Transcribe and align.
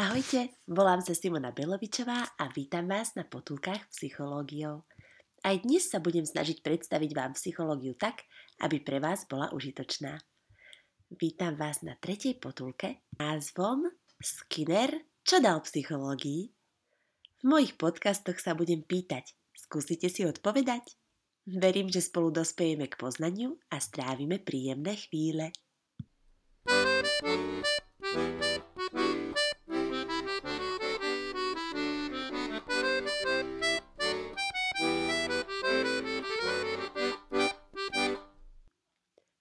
Ahojte, 0.00 0.48
volám 0.64 1.04
sa 1.04 1.12
Simona 1.12 1.52
Belovičová 1.52 2.32
a 2.40 2.48
vítam 2.56 2.88
vás 2.88 3.12
na 3.20 3.28
potulkách 3.28 3.92
psychológiou. 3.92 4.88
Aj 5.44 5.52
dnes 5.60 5.92
sa 5.92 6.00
budem 6.00 6.24
snažiť 6.24 6.64
predstaviť 6.64 7.12
vám 7.12 7.36
psychológiu 7.36 7.92
tak, 8.00 8.24
aby 8.64 8.80
pre 8.80 8.96
vás 8.96 9.28
bola 9.28 9.52
užitočná. 9.52 10.16
Vítam 11.20 11.52
vás 11.60 11.84
na 11.84 12.00
tretej 12.00 12.40
potulke 12.40 13.04
názvom 13.20 13.92
Skinner, 14.24 15.04
čo 15.20 15.36
dal 15.36 15.60
psychológii? 15.68 16.48
V 16.48 17.44
mojich 17.44 17.76
podcastoch 17.76 18.40
sa 18.40 18.56
budem 18.56 18.80
pýtať, 18.80 19.36
skúsite 19.52 20.08
si 20.08 20.24
odpovedať? 20.24 20.96
Verím, 21.44 21.92
že 21.92 22.00
spolu 22.00 22.32
dospejeme 22.32 22.88
k 22.88 22.96
poznaniu 22.96 23.60
a 23.68 23.76
strávime 23.76 24.40
príjemné 24.40 24.96
chvíle. 24.96 25.52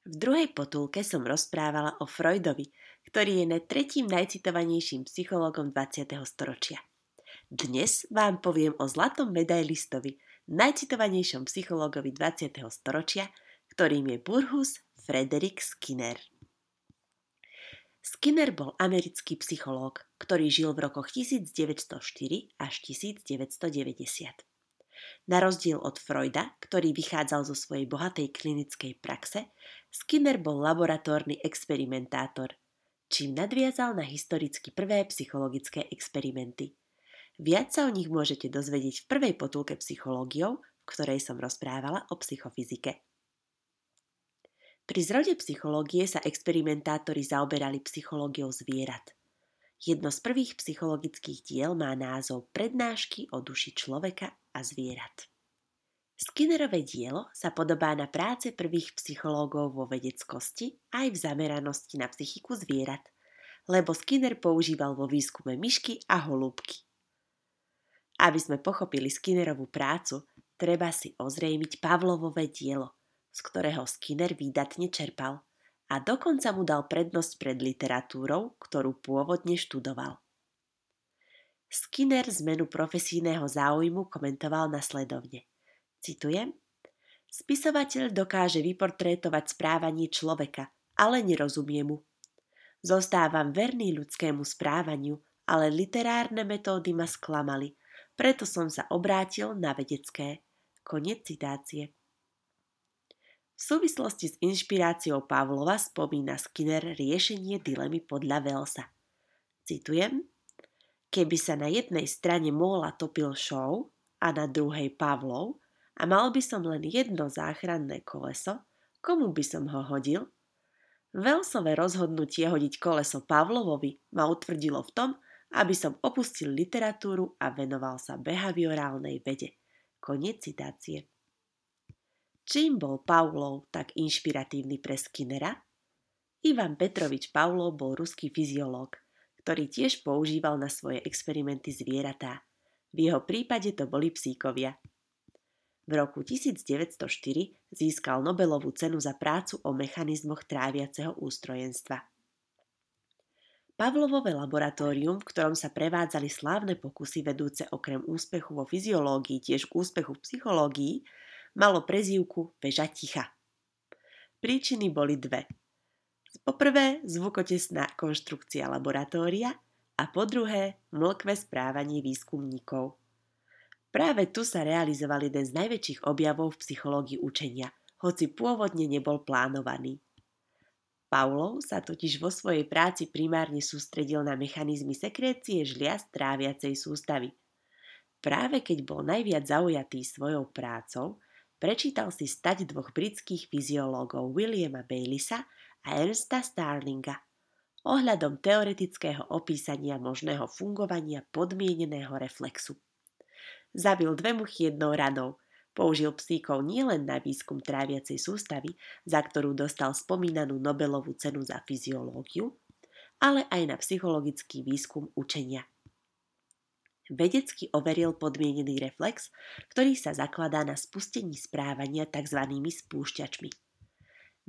V 0.09 0.17
druhej 0.17 0.49
potulke 0.57 1.05
som 1.05 1.21
rozprávala 1.21 1.93
o 2.01 2.09
Freudovi, 2.09 2.73
ktorý 3.13 3.45
je 3.45 3.45
ne 3.45 3.61
tretím 3.61 4.09
najcitovanejším 4.09 5.05
psychológom 5.05 5.69
20. 5.69 6.09
storočia. 6.25 6.81
Dnes 7.45 8.09
vám 8.09 8.41
poviem 8.41 8.73
o 8.81 8.89
zlatom 8.89 9.29
medailistovi, 9.29 10.17
najcitovanejšom 10.49 11.45
psychológovi 11.45 12.09
20. 12.09 12.57
storočia, 12.73 13.29
ktorým 13.69 14.09
je 14.09 14.17
Burhus 14.17 14.81
Frederick 14.97 15.61
Skinner. 15.61 16.17
Skinner 18.01 18.49
bol 18.49 18.73
americký 18.81 19.37
psychológ, 19.37 20.09
ktorý 20.17 20.49
žil 20.49 20.73
v 20.73 20.89
rokoch 20.89 21.13
1904 21.13 22.57
až 22.57 22.73
1990. 22.81 24.48
Na 25.29 25.37
rozdiel 25.37 25.77
od 25.77 26.01
Freuda, 26.01 26.57
ktorý 26.57 26.89
vychádzal 26.89 27.45
zo 27.45 27.53
svojej 27.53 27.85
bohatej 27.85 28.33
klinickej 28.33 28.97
praxe, 28.97 29.53
Skinner 29.93 30.41
bol 30.41 30.57
laboratórny 30.57 31.37
experimentátor, 31.45 32.57
čím 33.13 33.37
nadviazal 33.37 33.93
na 33.93 34.01
historicky 34.01 34.73
prvé 34.73 35.05
psychologické 35.13 35.85
experimenty. 35.93 36.73
Viac 37.37 37.69
sa 37.69 37.85
o 37.85 37.93
nich 37.93 38.09
môžete 38.09 38.49
dozvedieť 38.49 39.05
v 39.05 39.07
prvej 39.07 39.33
potulke 39.37 39.77
psychológiou, 39.77 40.65
v 40.65 40.85
ktorej 40.89 41.21
som 41.21 41.37
rozprávala 41.37 42.09
o 42.09 42.17
psychofyzike. 42.17 43.05
Pri 44.89 45.01
zrode 45.05 45.37
psychológie 45.37 46.09
sa 46.09 46.17
experimentátori 46.25 47.21
zaoberali 47.21 47.85
psychológiou 47.85 48.49
zvierat– 48.49 49.13
Jedno 49.79 50.11
z 50.11 50.19
prvých 50.19 50.59
psychologických 50.59 51.39
diel 51.47 51.71
má 51.71 51.95
názov 51.95 52.51
Prednášky 52.51 53.31
o 53.31 53.39
duši 53.39 53.71
človeka 53.71 54.27
a 54.51 54.59
zvierat. 54.59 55.31
Skinnerové 56.19 56.83
dielo 56.83 57.31
sa 57.31 57.55
podobá 57.55 57.95
na 57.95 58.11
práce 58.11 58.51
prvých 58.51 58.91
psychológov 58.99 59.71
vo 59.71 59.87
vedeckosti 59.87 60.75
aj 60.91 61.15
v 61.15 61.17
zameranosti 61.17 61.95
na 61.95 62.11
psychiku 62.11 62.59
zvierat, 62.59 63.07
lebo 63.71 63.95
Skinner 63.95 64.35
používal 64.35 64.99
vo 64.99 65.07
výskume 65.07 65.55
myšky 65.55 66.03
a 66.11 66.27
holúbky. 66.27 66.83
Aby 68.19 68.35
sme 68.35 68.59
pochopili 68.59 69.07
Skinnerovú 69.07 69.71
prácu, 69.71 70.27
treba 70.59 70.91
si 70.91 71.15
ozrejmiť 71.15 71.79
Pavlovové 71.79 72.51
dielo, 72.51 72.99
z 73.31 73.39
ktorého 73.39 73.87
Skinner 73.87 74.35
výdatne 74.35 74.91
čerpal– 74.91 75.39
a 75.89 75.97
dokonca 75.97 76.53
mu 76.53 76.61
dal 76.61 76.85
prednosť 76.85 77.31
pred 77.41 77.57
literatúrou, 77.57 78.55
ktorú 78.61 79.01
pôvodne 79.01 79.57
študoval. 79.57 80.21
Skinner 81.69 82.25
zmenu 82.25 82.65
profesijného 82.65 83.45
záujmu 83.45 84.09
komentoval 84.09 84.73
nasledovne. 84.73 85.45
Citujem. 86.01 86.53
Spisovateľ 87.29 88.09
dokáže 88.09 88.65
vyportrétovať 88.65 89.53
správanie 89.53 90.09
človeka, 90.09 90.73
ale 90.97 91.21
nerozumie 91.21 91.85
mu. 91.85 92.01
Zostávam 92.81 93.53
verný 93.53 93.93
ľudskému 93.93 94.41
správaniu, 94.41 95.21
ale 95.45 95.69
literárne 95.69 96.41
metódy 96.41 96.93
ma 96.95 97.05
sklamali, 97.05 97.77
preto 98.17 98.49
som 98.49 98.65
sa 98.65 98.89
obrátil 98.89 99.53
na 99.53 99.77
vedecké. 99.77 100.41
Konec 100.81 101.21
citácie. 101.29 101.98
V 103.59 103.75
súvislosti 103.75 104.31
s 104.31 104.39
inšpiráciou 104.39 105.27
Pavlova 105.27 105.75
spomína 105.75 106.39
Skinner 106.39 106.95
riešenie 106.95 107.59
dilemy 107.59 107.99
podľa 107.99 108.39
Velsa. 108.39 108.87
Citujem, 109.67 110.23
keby 111.11 111.35
sa 111.35 111.59
na 111.59 111.67
jednej 111.67 112.07
strane 112.07 112.55
Móla 112.55 112.95
topil 112.95 113.35
show 113.35 113.91
a 114.23 114.31
na 114.31 114.47
druhej 114.47 114.95
Pavlov 114.95 115.59
a 115.99 116.07
mal 116.07 116.31
by 116.31 116.39
som 116.39 116.63
len 116.63 116.87
jedno 116.87 117.27
záchranné 117.27 117.99
koleso, 118.07 118.63
komu 119.03 119.35
by 119.35 119.43
som 119.43 119.67
ho 119.67 119.83
hodil? 119.91 120.31
Velsové 121.11 121.75
rozhodnutie 121.75 122.47
hodiť 122.47 122.79
koleso 122.79 123.27
Pavlovovi 123.27 124.15
ma 124.15 124.23
utvrdilo 124.31 124.87
v 124.87 124.91
tom, 124.95 125.09
aby 125.59 125.75
som 125.75 125.99
opustil 125.99 126.55
literatúru 126.55 127.35
a 127.43 127.51
venoval 127.51 127.99
sa 127.99 128.15
behaviorálnej 128.15 129.19
vede. 129.19 129.59
Koniec 129.99 130.47
citácie. 130.47 131.18
Čím 132.49 132.81
bol 132.81 133.05
Pavlov 133.05 133.69
tak 133.69 133.93
inšpiratívny 133.93 134.81
pre 134.81 134.97
Skinnera? 134.97 135.53
Ivan 136.41 136.81
Petrovič 136.81 137.29
Pavlov 137.29 137.77
bol 137.77 137.93
ruský 137.93 138.33
fyziológ, 138.33 138.97
ktorý 139.45 139.69
tiež 139.69 140.01
používal 140.01 140.57
na 140.57 140.65
svoje 140.65 140.97
experimenty 141.05 141.69
zvieratá. 141.69 142.41
V 142.89 143.05
jeho 143.05 143.21
prípade 143.21 143.77
to 143.77 143.85
boli 143.85 144.09
psíkovia. 144.09 144.81
V 145.85 145.93
roku 145.93 146.25
1904 146.25 146.97
získal 147.69 148.25
Nobelovú 148.25 148.73
cenu 148.73 148.97
za 148.97 149.13
prácu 149.13 149.61
o 149.61 149.69
mechanizmoch 149.69 150.41
tráviaceho 150.49 151.21
ústrojenstva. 151.21 152.01
Pavlovové 153.77 154.33
laboratórium, 154.33 155.21
v 155.21 155.29
ktorom 155.29 155.53
sa 155.53 155.69
prevádzali 155.69 156.25
slávne 156.25 156.73
pokusy 156.81 157.21
vedúce 157.21 157.69
okrem 157.69 158.01
úspechu 158.09 158.57
vo 158.57 158.65
fyziológii 158.65 159.37
tiež 159.37 159.69
k 159.69 159.77
úspechu 159.77 160.17
v 160.17 160.23
psychológii, 160.25 160.95
malo 161.57 161.85
prezývku 161.85 162.57
Veža 162.59 162.89
ticha. 162.89 163.31
Príčiny 164.39 164.93
boli 164.93 165.19
dve. 165.19 165.45
Poprvé 166.45 167.01
zvukotesná 167.03 167.89
konštrukcia 167.97 168.69
laboratória 168.69 169.51
a 169.99 170.03
po 170.07 170.23
druhé 170.23 170.79
mlkvé 170.95 171.35
správanie 171.35 171.99
výskumníkov. 171.99 172.95
Práve 173.89 174.29
tu 174.29 174.45
sa 174.45 174.61
realizoval 174.61 175.25
jeden 175.25 175.41
z 175.43 175.51
najväčších 175.57 176.05
objavov 176.05 176.55
v 176.55 176.61
psychológii 176.61 177.19
učenia, 177.19 177.73
hoci 178.05 178.29
pôvodne 178.29 178.85
nebol 178.85 179.25
plánovaný. 179.25 179.97
Paulov 181.09 181.65
sa 181.65 181.81
totiž 181.81 182.21
vo 182.21 182.29
svojej 182.29 182.69
práci 182.69 183.09
primárne 183.09 183.65
sústredil 183.65 184.21
na 184.21 184.37
mechanizmy 184.37 184.93
sekrécie 184.93 185.65
žliaz 185.65 186.05
tráviacej 186.13 186.77
sústavy. 186.77 187.33
Práve 188.21 188.61
keď 188.61 188.85
bol 188.85 189.01
najviac 189.01 189.49
zaujatý 189.49 190.05
svojou 190.05 190.53
prácou, 190.53 191.17
Prečítal 191.59 192.15
si 192.15 192.23
stať 192.23 192.71
dvoch 192.71 192.95
britských 192.95 193.51
fyziológov 193.51 194.31
Williama 194.31 194.87
Bailisa 194.87 195.43
a 195.83 195.99
Ernsta 195.99 196.39
Starlinga 196.39 197.19
ohľadom 197.87 198.43
teoretického 198.43 199.31
opísania 199.31 199.95
možného 199.95 200.47
fungovania 200.51 201.23
podmieneného 201.31 202.11
reflexu. 202.19 202.75
Zabil 203.71 204.11
dve 204.17 204.35
muchy 204.35 204.67
jednou 204.67 204.91
ranou, 204.91 205.39
použil 205.71 206.11
psíkov 206.17 206.65
nielen 206.65 207.07
na 207.07 207.21
výskum 207.21 207.61
tráviacej 207.61 208.17
sústavy, 208.19 208.75
za 209.05 209.21
ktorú 209.23 209.55
dostal 209.55 209.95
spomínanú 209.95 210.59
Nobelovú 210.59 211.15
cenu 211.15 211.45
za 211.45 211.61
fyziológiu, 211.63 212.57
ale 213.21 213.45
aj 213.47 213.61
na 213.67 213.75
psychologický 213.79 214.65
výskum 214.65 215.11
učenia 215.15 215.63
vedecky 217.11 217.67
overil 217.73 218.15
podmienený 218.15 218.79
reflex, 218.79 219.33
ktorý 219.73 219.97
sa 219.97 220.13
zakladá 220.15 220.63
na 220.63 220.77
spustení 220.77 221.35
správania 221.35 222.05
tzv. 222.07 222.39
spúšťačmi. 222.49 223.49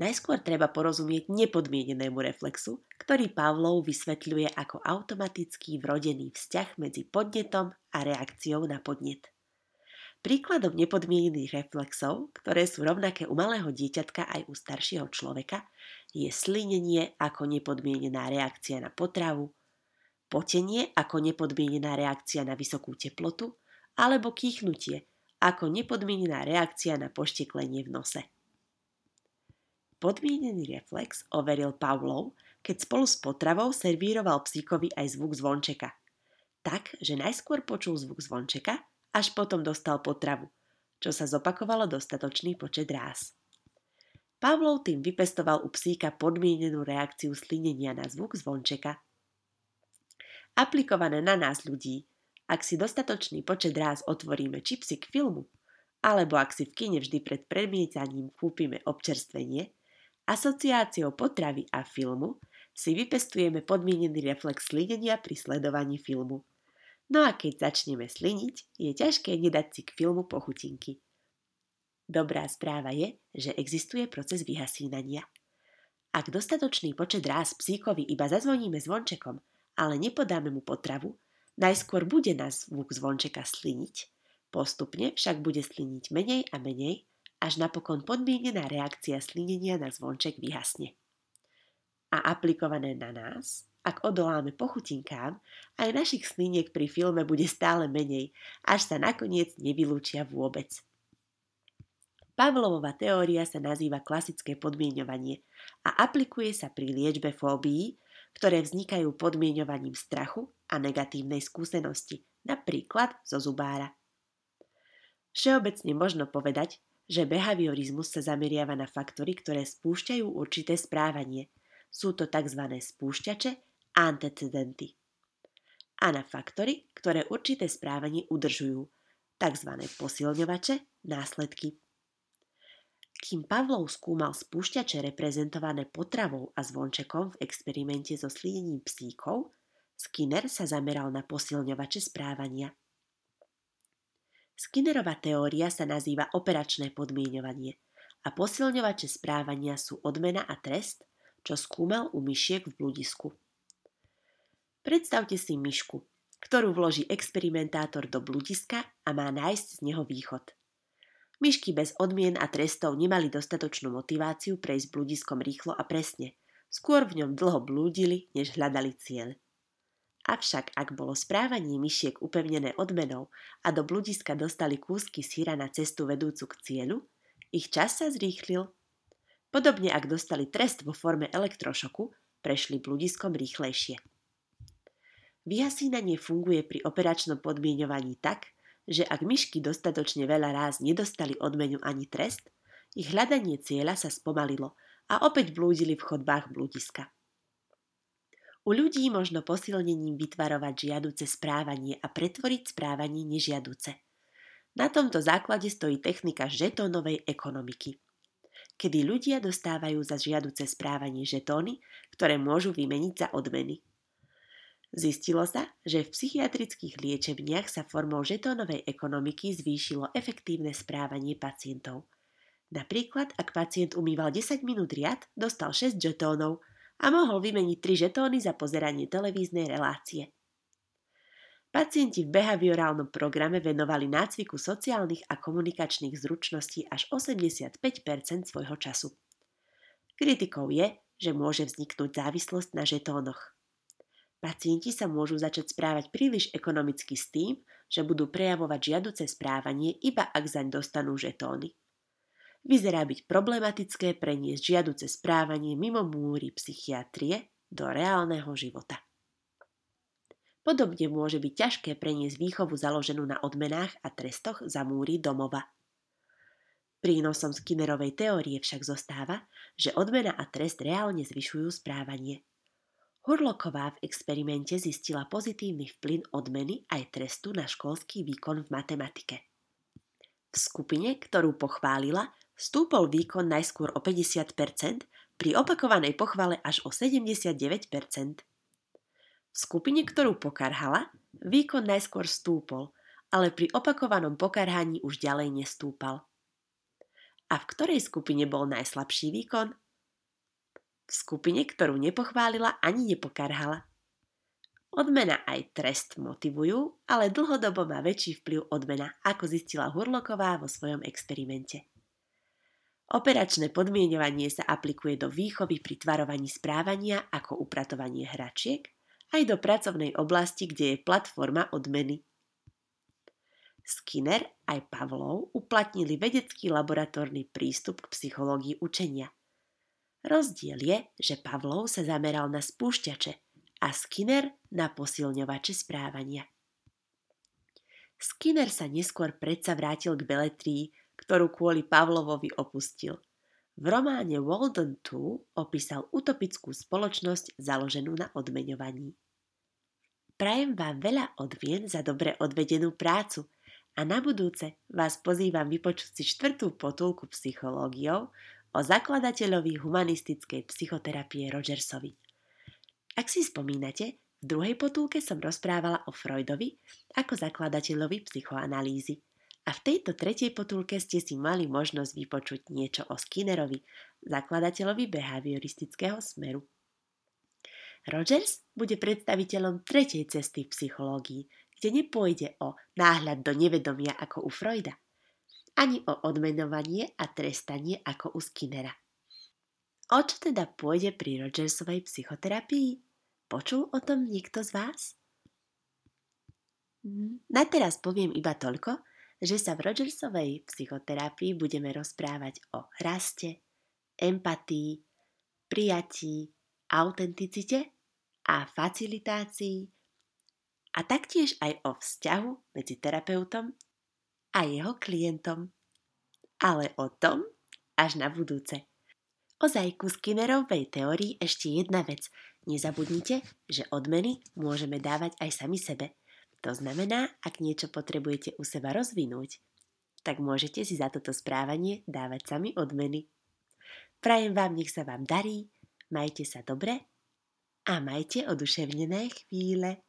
Najskôr 0.00 0.40
treba 0.40 0.72
porozumieť 0.72 1.28
nepodmienenému 1.28 2.24
reflexu, 2.24 2.80
ktorý 2.96 3.36
Pavlov 3.36 3.84
vysvetľuje 3.84 4.56
ako 4.56 4.80
automatický 4.80 5.76
vrodený 5.76 6.32
vzťah 6.32 6.80
medzi 6.80 7.04
podnetom 7.04 7.68
a 7.92 7.98
reakciou 8.00 8.64
na 8.64 8.80
podnet. 8.80 9.28
Príkladom 10.24 10.72
nepodmienených 10.72 11.52
reflexov, 11.52 12.32
ktoré 12.32 12.64
sú 12.64 12.84
rovnaké 12.84 13.28
u 13.28 13.36
malého 13.36 13.68
dieťatka 13.72 14.24
aj 14.28 14.48
u 14.48 14.54
staršieho 14.56 15.08
človeka, 15.12 15.68
je 16.16 16.32
slinenie 16.32 17.16
ako 17.20 17.48
nepodmienená 17.48 18.32
reakcia 18.32 18.80
na 18.80 18.88
potravu, 18.88 19.52
potenie 20.30 20.94
ako 20.94 21.18
nepodmienená 21.18 21.98
reakcia 21.98 22.46
na 22.46 22.54
vysokú 22.54 22.94
teplotu 22.94 23.58
alebo 23.98 24.30
kýchnutie 24.30 25.04
ako 25.42 25.68
nepodmienená 25.68 26.46
reakcia 26.46 26.94
na 26.94 27.10
pošteklenie 27.10 27.82
v 27.84 27.90
nose. 27.90 28.22
Podmienený 30.00 30.80
reflex 30.80 31.28
overil 31.34 31.76
Pavlov 31.76 32.32
keď 32.60 32.76
spolu 32.84 33.06
s 33.08 33.16
potravou 33.16 33.72
servíroval 33.72 34.44
psíkovi 34.44 34.92
aj 34.92 35.16
zvuk 35.16 35.32
zvončeka. 35.32 35.96
Tak, 36.60 37.00
že 37.00 37.16
najskôr 37.16 37.64
počul 37.64 37.96
zvuk 37.96 38.20
zvončeka, 38.20 38.76
až 39.16 39.32
potom 39.32 39.64
dostal 39.64 40.04
potravu, 40.04 40.52
čo 41.00 41.08
sa 41.10 41.24
zopakovalo 41.24 41.88
dostatočný 41.88 42.60
počet 42.60 42.92
ráz. 42.92 43.32
Pavlov 44.40 44.84
tým 44.84 45.04
vypestoval 45.04 45.64
u 45.64 45.68
psíka 45.72 46.12
podmienenú 46.12 46.84
reakciu 46.84 47.32
slinenia 47.32 47.96
na 47.96 48.08
zvuk 48.08 48.36
zvončeka. 48.36 49.00
Aplikované 50.58 51.22
na 51.22 51.34
nás 51.38 51.66
ľudí, 51.66 52.06
ak 52.50 52.66
si 52.66 52.74
dostatočný 52.74 53.46
počet 53.46 53.78
ráz 53.78 54.02
otvoríme 54.06 54.58
čipsy 54.58 54.98
k 54.98 55.06
filmu, 55.10 55.46
alebo 56.02 56.34
ak 56.34 56.50
si 56.50 56.66
v 56.66 56.74
kine 56.74 56.98
vždy 56.98 57.22
pred 57.22 57.46
premietaním 57.46 58.34
kúpime 58.34 58.82
občerstvenie, 58.82 59.70
asociáciou 60.26 61.14
potravy 61.14 61.68
a 61.70 61.86
filmu 61.86 62.42
si 62.74 62.94
vypestujeme 62.96 63.62
podmienený 63.62 64.22
reflex 64.24 64.72
slinenia 64.72 65.18
pri 65.18 65.34
sledovaní 65.36 65.98
filmu. 65.98 66.42
No 67.10 67.26
a 67.26 67.34
keď 67.34 67.70
začneme 67.70 68.06
sliniť, 68.06 68.78
je 68.78 68.90
ťažké 68.94 69.34
nedať 69.34 69.66
si 69.74 69.82
k 69.82 69.94
filmu 69.98 70.26
pochutinky. 70.26 71.02
Dobrá 72.06 72.46
správa 72.46 72.90
je, 72.90 73.18
že 73.34 73.54
existuje 73.54 74.06
proces 74.10 74.42
vyhasínania. 74.42 75.26
Ak 76.10 76.30
dostatočný 76.30 76.94
počet 76.98 77.22
ráz 77.22 77.54
psíkovi 77.54 78.02
iba 78.10 78.26
zazvoníme 78.26 78.82
zvončekom, 78.82 79.38
ale 79.80 79.96
nepodáme 79.96 80.52
mu 80.52 80.60
potravu, 80.60 81.16
najskôr 81.56 82.04
bude 82.04 82.36
nás 82.36 82.68
zvuk 82.68 82.92
zvončeka 82.92 83.40
sliniť, 83.40 84.12
postupne 84.52 85.16
však 85.16 85.40
bude 85.40 85.64
sliniť 85.64 86.12
menej 86.12 86.44
a 86.52 86.60
menej, 86.60 87.08
až 87.40 87.56
napokon 87.56 88.04
podmienená 88.04 88.68
reakcia 88.68 89.16
slinenia 89.24 89.80
na 89.80 89.88
zvonček 89.88 90.36
vyhasne. 90.36 90.92
A 92.12 92.36
aplikované 92.36 92.92
na 92.92 93.16
nás, 93.16 93.64
ak 93.80 94.04
odoláme 94.04 94.52
pochutinkám, 94.52 95.40
aj 95.80 95.88
našich 95.96 96.28
sliniek 96.28 96.68
pri 96.68 96.84
filme 96.84 97.24
bude 97.24 97.48
stále 97.48 97.88
menej, 97.88 98.36
až 98.68 98.92
sa 98.92 98.96
nakoniec 99.00 99.56
nevylúčia 99.56 100.28
vôbec. 100.28 100.68
Pavlovova 102.36 102.92
teória 102.92 103.48
sa 103.48 103.56
nazýva 103.60 104.04
klasické 104.04 104.56
podmienovanie 104.56 105.40
a 105.84 106.04
aplikuje 106.04 106.52
sa 106.52 106.68
pri 106.68 106.92
liečbe 106.92 107.32
fóbií, 107.32 107.96
ktoré 108.36 108.62
vznikajú 108.62 109.14
podmienovaním 109.18 109.94
strachu 109.94 110.48
a 110.70 110.78
negatívnej 110.78 111.42
skúsenosti, 111.42 112.22
napríklad 112.46 113.12
zo 113.26 113.42
zubára. 113.42 113.92
Všeobecne 115.30 115.92
možno 115.94 116.24
povedať, 116.26 116.82
že 117.10 117.26
behaviorizmus 117.26 118.14
sa 118.14 118.22
zameriava 118.22 118.78
na 118.78 118.86
faktory, 118.86 119.34
ktoré 119.34 119.66
spúšťajú 119.66 120.26
určité 120.30 120.78
správanie. 120.78 121.50
Sú 121.90 122.14
to 122.14 122.30
tzv. 122.30 122.62
spúšťače 122.78 123.50
a 123.98 124.00
antecedenty. 124.06 124.94
A 126.00 126.14
na 126.14 126.22
faktory, 126.22 126.86
ktoré 126.94 127.26
určité 127.28 127.66
správanie 127.66 128.30
udržujú, 128.30 128.86
tzv. 129.36 129.70
posilňovače, 129.98 131.02
následky. 131.10 131.76
Kým 133.20 133.44
Pavlov 133.44 133.92
skúmal 133.92 134.32
spúšťače 134.32 135.04
reprezentované 135.12 135.84
potravou 135.84 136.56
a 136.56 136.64
zvončekom 136.64 137.36
v 137.36 137.40
experimente 137.44 138.16
so 138.16 138.32
slínením 138.32 138.80
psíkov, 138.80 139.52
Skinner 139.92 140.48
sa 140.48 140.64
zameral 140.64 141.12
na 141.12 141.20
posilňovače 141.20 142.00
správania. 142.00 142.72
Skinnerová 144.56 145.20
teória 145.20 145.68
sa 145.68 145.84
nazýva 145.84 146.32
operačné 146.32 146.96
podmienovanie 146.96 147.76
a 148.24 148.32
posilňovače 148.32 149.04
správania 149.04 149.76
sú 149.76 150.00
odmena 150.00 150.40
a 150.48 150.56
trest, 150.56 151.04
čo 151.44 151.60
skúmal 151.60 152.08
u 152.16 152.24
myšiek 152.24 152.64
v 152.64 152.76
bludisku. 152.76 153.36
Predstavte 154.80 155.36
si 155.36 155.60
myšku, 155.60 156.00
ktorú 156.40 156.72
vloží 156.72 157.04
experimentátor 157.04 158.08
do 158.08 158.24
bludiska 158.24 158.80
a 159.04 159.12
má 159.12 159.28
nájsť 159.28 159.66
z 159.76 159.80
neho 159.84 160.08
východ– 160.08 160.48
Myšky 161.40 161.72
bez 161.72 161.96
odmien 161.96 162.36
a 162.36 162.44
trestov 162.52 163.00
nemali 163.00 163.32
dostatočnú 163.32 163.88
motiváciu 163.96 164.60
prejsť 164.60 164.86
bludiskom 164.92 165.40
rýchlo 165.40 165.72
a 165.72 165.88
presne. 165.88 166.36
Skôr 166.68 167.08
v 167.08 167.24
ňom 167.24 167.32
dlho 167.32 167.64
blúdili, 167.64 168.28
než 168.36 168.60
hľadali 168.60 168.92
cieľ. 169.00 169.32
Avšak 170.28 170.76
ak 170.76 170.92
bolo 170.92 171.16
správanie 171.16 171.80
myšiek 171.80 172.20
upevnené 172.20 172.76
odmenou 172.76 173.32
a 173.64 173.72
do 173.72 173.80
bludiska 173.88 174.36
dostali 174.36 174.76
kúsky 174.76 175.24
síra 175.24 175.56
na 175.56 175.72
cestu 175.72 176.04
vedúcu 176.04 176.44
k 176.44 176.54
cieľu, 176.60 177.08
ich 177.50 177.72
čas 177.72 178.04
sa 178.04 178.12
zrýchlil. 178.12 178.68
Podobne 179.48 179.90
ak 179.90 180.12
dostali 180.12 180.44
trest 180.46 180.84
vo 180.84 180.92
forme 180.92 181.32
elektrošoku, 181.32 182.12
prešli 182.44 182.84
bludiskom 182.84 183.32
rýchlejšie. 183.32 183.96
Vyhasínanie 185.48 186.20
funguje 186.20 186.62
pri 186.68 186.84
operačnom 186.84 187.40
podmienovaní 187.40 188.20
tak, 188.20 188.52
že 188.88 189.04
ak 189.04 189.20
myšky 189.24 189.60
dostatočne 189.60 190.24
veľa 190.24 190.54
ráz 190.54 190.80
nedostali 190.84 191.36
odmenu 191.40 191.80
ani 191.84 192.06
trest, 192.06 192.48
ich 192.96 193.10
hľadanie 193.10 193.60
cieľa 193.60 193.98
sa 193.98 194.08
spomalilo 194.12 194.78
a 195.10 195.26
opäť 195.26 195.54
blúdili 195.54 195.98
v 195.98 196.06
chodbách 196.06 196.50
blúdiska. 196.50 197.08
U 198.64 198.76
ľudí 198.76 199.08
možno 199.08 199.40
posilnením 199.40 200.20
vytvarovať 200.20 200.74
žiaduce 200.76 201.24
správanie 201.24 201.96
a 201.96 202.06
pretvoriť 202.12 202.76
správanie 202.76 203.24
nežiaduce. 203.24 203.96
Na 204.76 204.92
tomto 204.92 205.18
základe 205.18 205.66
stojí 205.72 205.98
technika 205.98 206.46
žetónovej 206.46 207.24
ekonomiky 207.26 207.98
kedy 208.80 209.04
ľudia 209.04 209.44
dostávajú 209.44 210.00
za 210.00 210.16
žiaduce 210.16 210.64
správanie 210.64 211.28
žetóny, 211.28 211.84
ktoré 212.16 212.40
môžu 212.40 212.72
vymeniť 212.72 213.12
za 213.12 213.28
odmeny. 213.36 213.84
Zistilo 214.90 215.46
sa, 215.46 215.70
že 215.86 216.02
v 216.02 216.10
psychiatrických 216.10 216.98
liečebniach 216.98 217.70
sa 217.70 217.86
formou 217.86 218.26
žetónovej 218.26 218.82
ekonomiky 218.90 219.54
zvýšilo 219.54 220.10
efektívne 220.18 220.74
správanie 220.74 221.38
pacientov. 221.38 222.10
Napríklad, 222.74 223.30
ak 223.38 223.54
pacient 223.54 223.94
umýval 223.94 224.34
10 224.34 224.66
minút 224.66 224.90
riad, 224.90 225.22
dostal 225.38 225.70
6 225.70 225.94
žetónov 225.94 226.58
a 226.98 227.06
mohol 227.14 227.38
vymeniť 227.38 227.78
3 227.78 228.02
žetóny 228.10 228.42
za 228.42 228.54
pozeranie 228.58 229.06
televíznej 229.06 229.70
relácie. 229.70 230.34
Pacienti 231.70 232.26
v 232.26 232.34
behaviorálnom 232.34 233.14
programe 233.14 233.62
venovali 233.62 234.10
nácviku 234.10 234.58
sociálnych 234.58 235.22
a 235.30 235.38
komunikačných 235.38 236.18
zručností 236.18 236.90
až 236.90 237.06
85% 237.14 237.78
svojho 238.42 238.74
času. 238.74 239.14
Kritikou 240.18 240.66
je, 240.74 240.98
že 241.14 241.30
môže 241.30 241.70
vzniknúť 241.70 242.10
závislosť 242.10 242.70
na 242.74 242.82
žetónoch. 242.82 243.59
Pacienti 244.40 244.88
sa 244.88 245.04
môžu 245.04 245.36
začať 245.36 245.76
správať 245.76 246.08
príliš 246.08 246.48
ekonomicky 246.56 247.12
s 247.12 247.28
tým, 247.28 247.60
že 247.92 248.00
budú 248.00 248.32
prejavovať 248.32 248.80
žiaduce 248.80 249.28
správanie 249.28 250.00
iba 250.00 250.24
ak 250.32 250.44
zaň 250.48 250.80
dostanú 250.80 251.12
žetóny. 251.20 251.76
Vyzerá 252.64 253.04
byť 253.04 253.28
problematické 253.28 254.16
preniesť 254.16 254.62
žiaduce 254.64 255.06
správanie 255.12 255.76
mimo 255.76 256.00
múry 256.08 256.56
psychiatrie 256.56 257.52
do 257.68 257.84
reálneho 257.92 258.48
života. 258.56 259.04
Podobne 260.64 261.08
môže 261.12 261.36
byť 261.36 261.52
ťažké 261.56 261.90
preniesť 262.00 262.36
výchovu 262.40 262.76
založenú 262.80 263.28
na 263.28 263.40
odmenách 263.44 263.92
a 264.00 264.08
trestoch 264.08 264.64
za 264.64 264.88
múry 264.88 265.20
domova. 265.20 265.68
Prínosom 267.00 267.52
Skinnerovej 267.52 268.12
teórie 268.16 268.60
však 268.60 268.84
zostáva, 268.84 269.44
že 269.76 269.92
odmena 269.96 270.32
a 270.36 270.44
trest 270.48 270.80
reálne 270.80 271.28
zvyšujú 271.28 271.68
správanie– 271.68 272.40
Hurloková 273.20 273.92
v 273.96 274.08
experimente 274.08 274.80
zistila 274.80 275.28
pozitívny 275.28 275.92
vplyv 275.98 276.32
odmeny 276.32 276.88
aj 276.88 277.12
trestu 277.12 277.52
na 277.52 277.68
školský 277.68 278.24
výkon 278.24 278.64
v 278.64 278.68
matematike. 278.72 279.36
V 280.50 280.56
skupine, 280.56 281.20
ktorú 281.20 281.54
pochválila, 281.60 282.32
stúpol 282.56 283.12
výkon 283.12 283.44
najskôr 283.44 283.92
o 283.92 284.00
50%, 284.00 285.04
pri 285.40 285.56
opakovanej 285.56 286.16
pochvale 286.20 286.60
až 286.60 286.84
o 286.84 286.92
79%. 286.92 287.88
V 289.50 289.56
skupine, 289.56 290.04
ktorú 290.04 290.36
pokarhala, 290.36 291.08
výkon 291.40 291.88
najskôr 291.88 292.28
stúpol, 292.28 292.92
ale 293.32 293.48
pri 293.48 293.72
opakovanom 293.72 294.36
pokarhaní 294.36 295.00
už 295.00 295.16
ďalej 295.16 295.48
nestúpal. 295.54 296.28
A 297.50 297.54
v 297.56 297.64
ktorej 297.72 298.00
skupine 298.04 298.44
bol 298.44 298.68
najslabší 298.68 299.32
výkon? 299.32 299.72
V 301.10 301.14
skupine, 301.18 301.66
ktorú 301.66 301.98
nepochválila 301.98 302.78
ani 302.78 303.18
nepokarhala. 303.18 303.82
Odmena 304.94 305.42
aj 305.42 305.74
trest 305.74 306.18
motivujú, 306.18 307.02
ale 307.10 307.30
dlhodobo 307.30 307.86
má 307.86 307.98
väčší 308.02 308.42
vplyv 308.42 308.70
odmena, 308.70 309.18
ako 309.26 309.50
zistila 309.50 309.90
Hurloková 309.90 310.58
vo 310.58 310.70
svojom 310.70 311.02
experimente. 311.02 311.90
Operačné 313.10 313.74
podmienovanie 313.74 314.46
sa 314.54 314.62
aplikuje 314.70 315.18
do 315.18 315.26
výchovy 315.26 315.82
pri 315.82 315.98
tvarovaní 315.98 316.46
správania 316.46 317.26
ako 317.26 317.58
upratovanie 317.58 318.26
hračiek, 318.26 318.86
aj 319.34 319.42
do 319.46 319.58
pracovnej 319.58 320.14
oblasti, 320.14 320.70
kde 320.70 320.94
je 320.94 321.02
platforma 321.02 321.70
odmeny. 321.74 322.22
Skinner 323.82 324.42
aj 324.70 324.86
Pavlov 324.90 325.50
uplatnili 325.54 326.14
vedecký 326.14 326.70
laboratórny 326.70 327.50
prístup 327.50 328.06
k 328.06 328.14
psychológii 328.14 328.78
učenia– 328.78 329.30
Rozdiel 330.20 330.80
je, 330.84 330.98
že 331.16 331.40
Pavlov 331.40 331.88
sa 331.88 332.04
zameral 332.04 332.52
na 332.52 332.60
spúšťače 332.60 333.32
a 333.80 333.88
Skinner 333.96 334.52
na 334.76 334.92
posilňovače 334.92 335.72
správania. 335.72 336.44
Skinner 338.20 338.68
sa 338.68 338.84
neskôr 338.84 339.32
predsa 339.40 339.72
vrátil 339.72 340.12
k 340.20 340.28
beletrii, 340.28 340.84
ktorú 341.16 341.48
kvôli 341.48 341.80
Pavlovovi 341.88 342.52
opustil. 342.60 343.16
V 343.80 343.88
románe 343.88 344.36
Walden 344.44 345.00
2 345.00 345.56
opísal 345.56 346.04
utopickú 346.12 346.76
spoločnosť 346.76 347.56
založenú 347.56 348.12
na 348.12 348.28
odmeňovaní. 348.36 349.16
Prajem 350.36 350.76
vám 350.76 351.00
veľa 351.00 351.32
odmien 351.40 351.88
za 351.88 352.04
dobre 352.04 352.36
odvedenú 352.40 352.92
prácu 352.92 353.48
a 353.96 354.04
na 354.04 354.20
budúce 354.20 354.76
vás 354.92 355.16
pozývam 355.20 355.68
vypočuť 355.72 356.12
si 356.12 356.24
štvrtú 356.28 356.76
potulku 356.76 357.24
psychológiou 357.32 358.28
o 358.70 358.78
zakladateľovi 358.78 359.82
humanistickej 359.82 360.70
psychoterapie 360.70 361.50
Rogersovi. 361.50 362.14
Ak 363.18 363.26
si 363.26 363.42
spomínate, 363.42 364.22
v 364.40 364.44
druhej 364.46 364.78
potulke 364.78 365.20
som 365.20 365.36
rozprávala 365.36 366.06
o 366.08 366.14
Freudovi 366.14 366.78
ako 367.18 367.36
zakladateľovi 367.36 368.24
psychoanalýzy. 368.24 369.20
A 369.68 369.76
v 369.76 369.80
tejto 369.84 370.16
tretej 370.16 370.56
potulke 370.56 370.96
ste 370.96 371.20
si 371.20 371.36
mali 371.36 371.68
možnosť 371.68 372.16
vypočuť 372.16 372.60
niečo 372.72 373.04
o 373.12 373.20
Skinnerovi, 373.20 373.84
zakladateľovi 374.24 375.04
behavioristického 375.12 376.16
smeru. 376.24 376.64
Rogers 378.08 378.64
bude 378.72 378.96
predstaviteľom 378.96 379.84
tretej 379.84 380.24
cesty 380.32 380.64
v 380.64 380.72
psychológii, 380.72 381.42
kde 381.76 381.88
nepôjde 382.00 382.48
o 382.64 382.80
náhľad 382.96 383.44
do 383.44 383.52
nevedomia 383.52 384.16
ako 384.16 384.48
u 384.48 384.50
Freuda, 384.52 384.96
ani 385.76 386.02
o 386.06 386.26
odmenovanie 386.26 387.14
a 387.18 387.30
trestanie 387.30 388.00
ako 388.02 388.34
u 388.34 388.40
Skinnera. 388.40 388.92
O 390.10 390.18
čo 390.26 390.42
teda 390.42 390.66
pôjde 390.66 391.14
pri 391.14 391.46
Rogersovej 391.46 392.02
psychoterapii? 392.02 392.98
Počul 393.46 393.86
o 393.90 393.98
tom 394.02 394.26
niekto 394.26 394.66
z 394.66 394.70
vás? 394.74 395.14
Mhm. 397.06 397.46
Na 397.54 397.64
teraz 397.70 398.02
poviem 398.02 398.34
iba 398.34 398.58
toľko, 398.58 399.00
že 399.40 399.56
sa 399.56 399.72
v 399.72 399.88
Rogersovej 399.88 400.68
psychoterapii 400.68 401.56
budeme 401.56 401.94
rozprávať 401.96 402.60
o 402.76 402.92
raste, 403.00 403.64
empatii, 404.20 405.00
prijatí, 405.64 406.52
autenticite 406.92 407.96
a 408.50 408.68
facilitácii 408.68 409.88
a 410.90 411.00
taktiež 411.06 411.54
aj 411.62 411.72
o 411.86 411.90
vzťahu 411.96 412.50
medzi 412.74 412.98
terapeutom 412.98 413.72
a 414.54 414.66
jeho 414.66 414.98
klientom. 414.98 415.70
Ale 416.60 416.92
o 417.00 417.08
tom 417.08 417.46
až 417.96 418.20
na 418.20 418.28
budúce. 418.28 418.84
Ozaj 419.60 420.00
ku 420.00 420.08
Skinnerovej 420.08 420.88
teórii 420.88 421.36
ešte 421.36 421.68
jedna 421.68 422.00
vec. 422.00 422.32
Nezabudnite, 422.64 423.44
že 423.68 423.84
odmeny 423.92 424.40
môžeme 424.56 425.00
dávať 425.00 425.36
aj 425.40 425.50
sami 425.52 425.76
sebe. 425.76 426.16
To 426.60 426.76
znamená, 426.76 427.28
ak 427.40 427.60
niečo 427.60 427.88
potrebujete 427.88 428.56
u 428.60 428.64
seba 428.64 428.92
rozvinúť, 428.92 429.60
tak 430.20 430.40
môžete 430.40 430.84
si 430.84 431.00
za 431.00 431.08
toto 431.08 431.32
správanie 431.32 432.04
dávať 432.04 432.56
sami 432.56 432.76
odmeny. 432.76 433.28
Prajem 434.20 434.52
vám, 434.52 434.76
nech 434.76 434.92
sa 434.92 435.08
vám 435.08 435.24
darí, 435.24 435.72
majte 436.12 436.44
sa 436.44 436.60
dobre 436.60 437.08
a 437.88 437.96
majte 438.04 438.44
oduševnené 438.44 439.32
chvíle. 439.32 440.04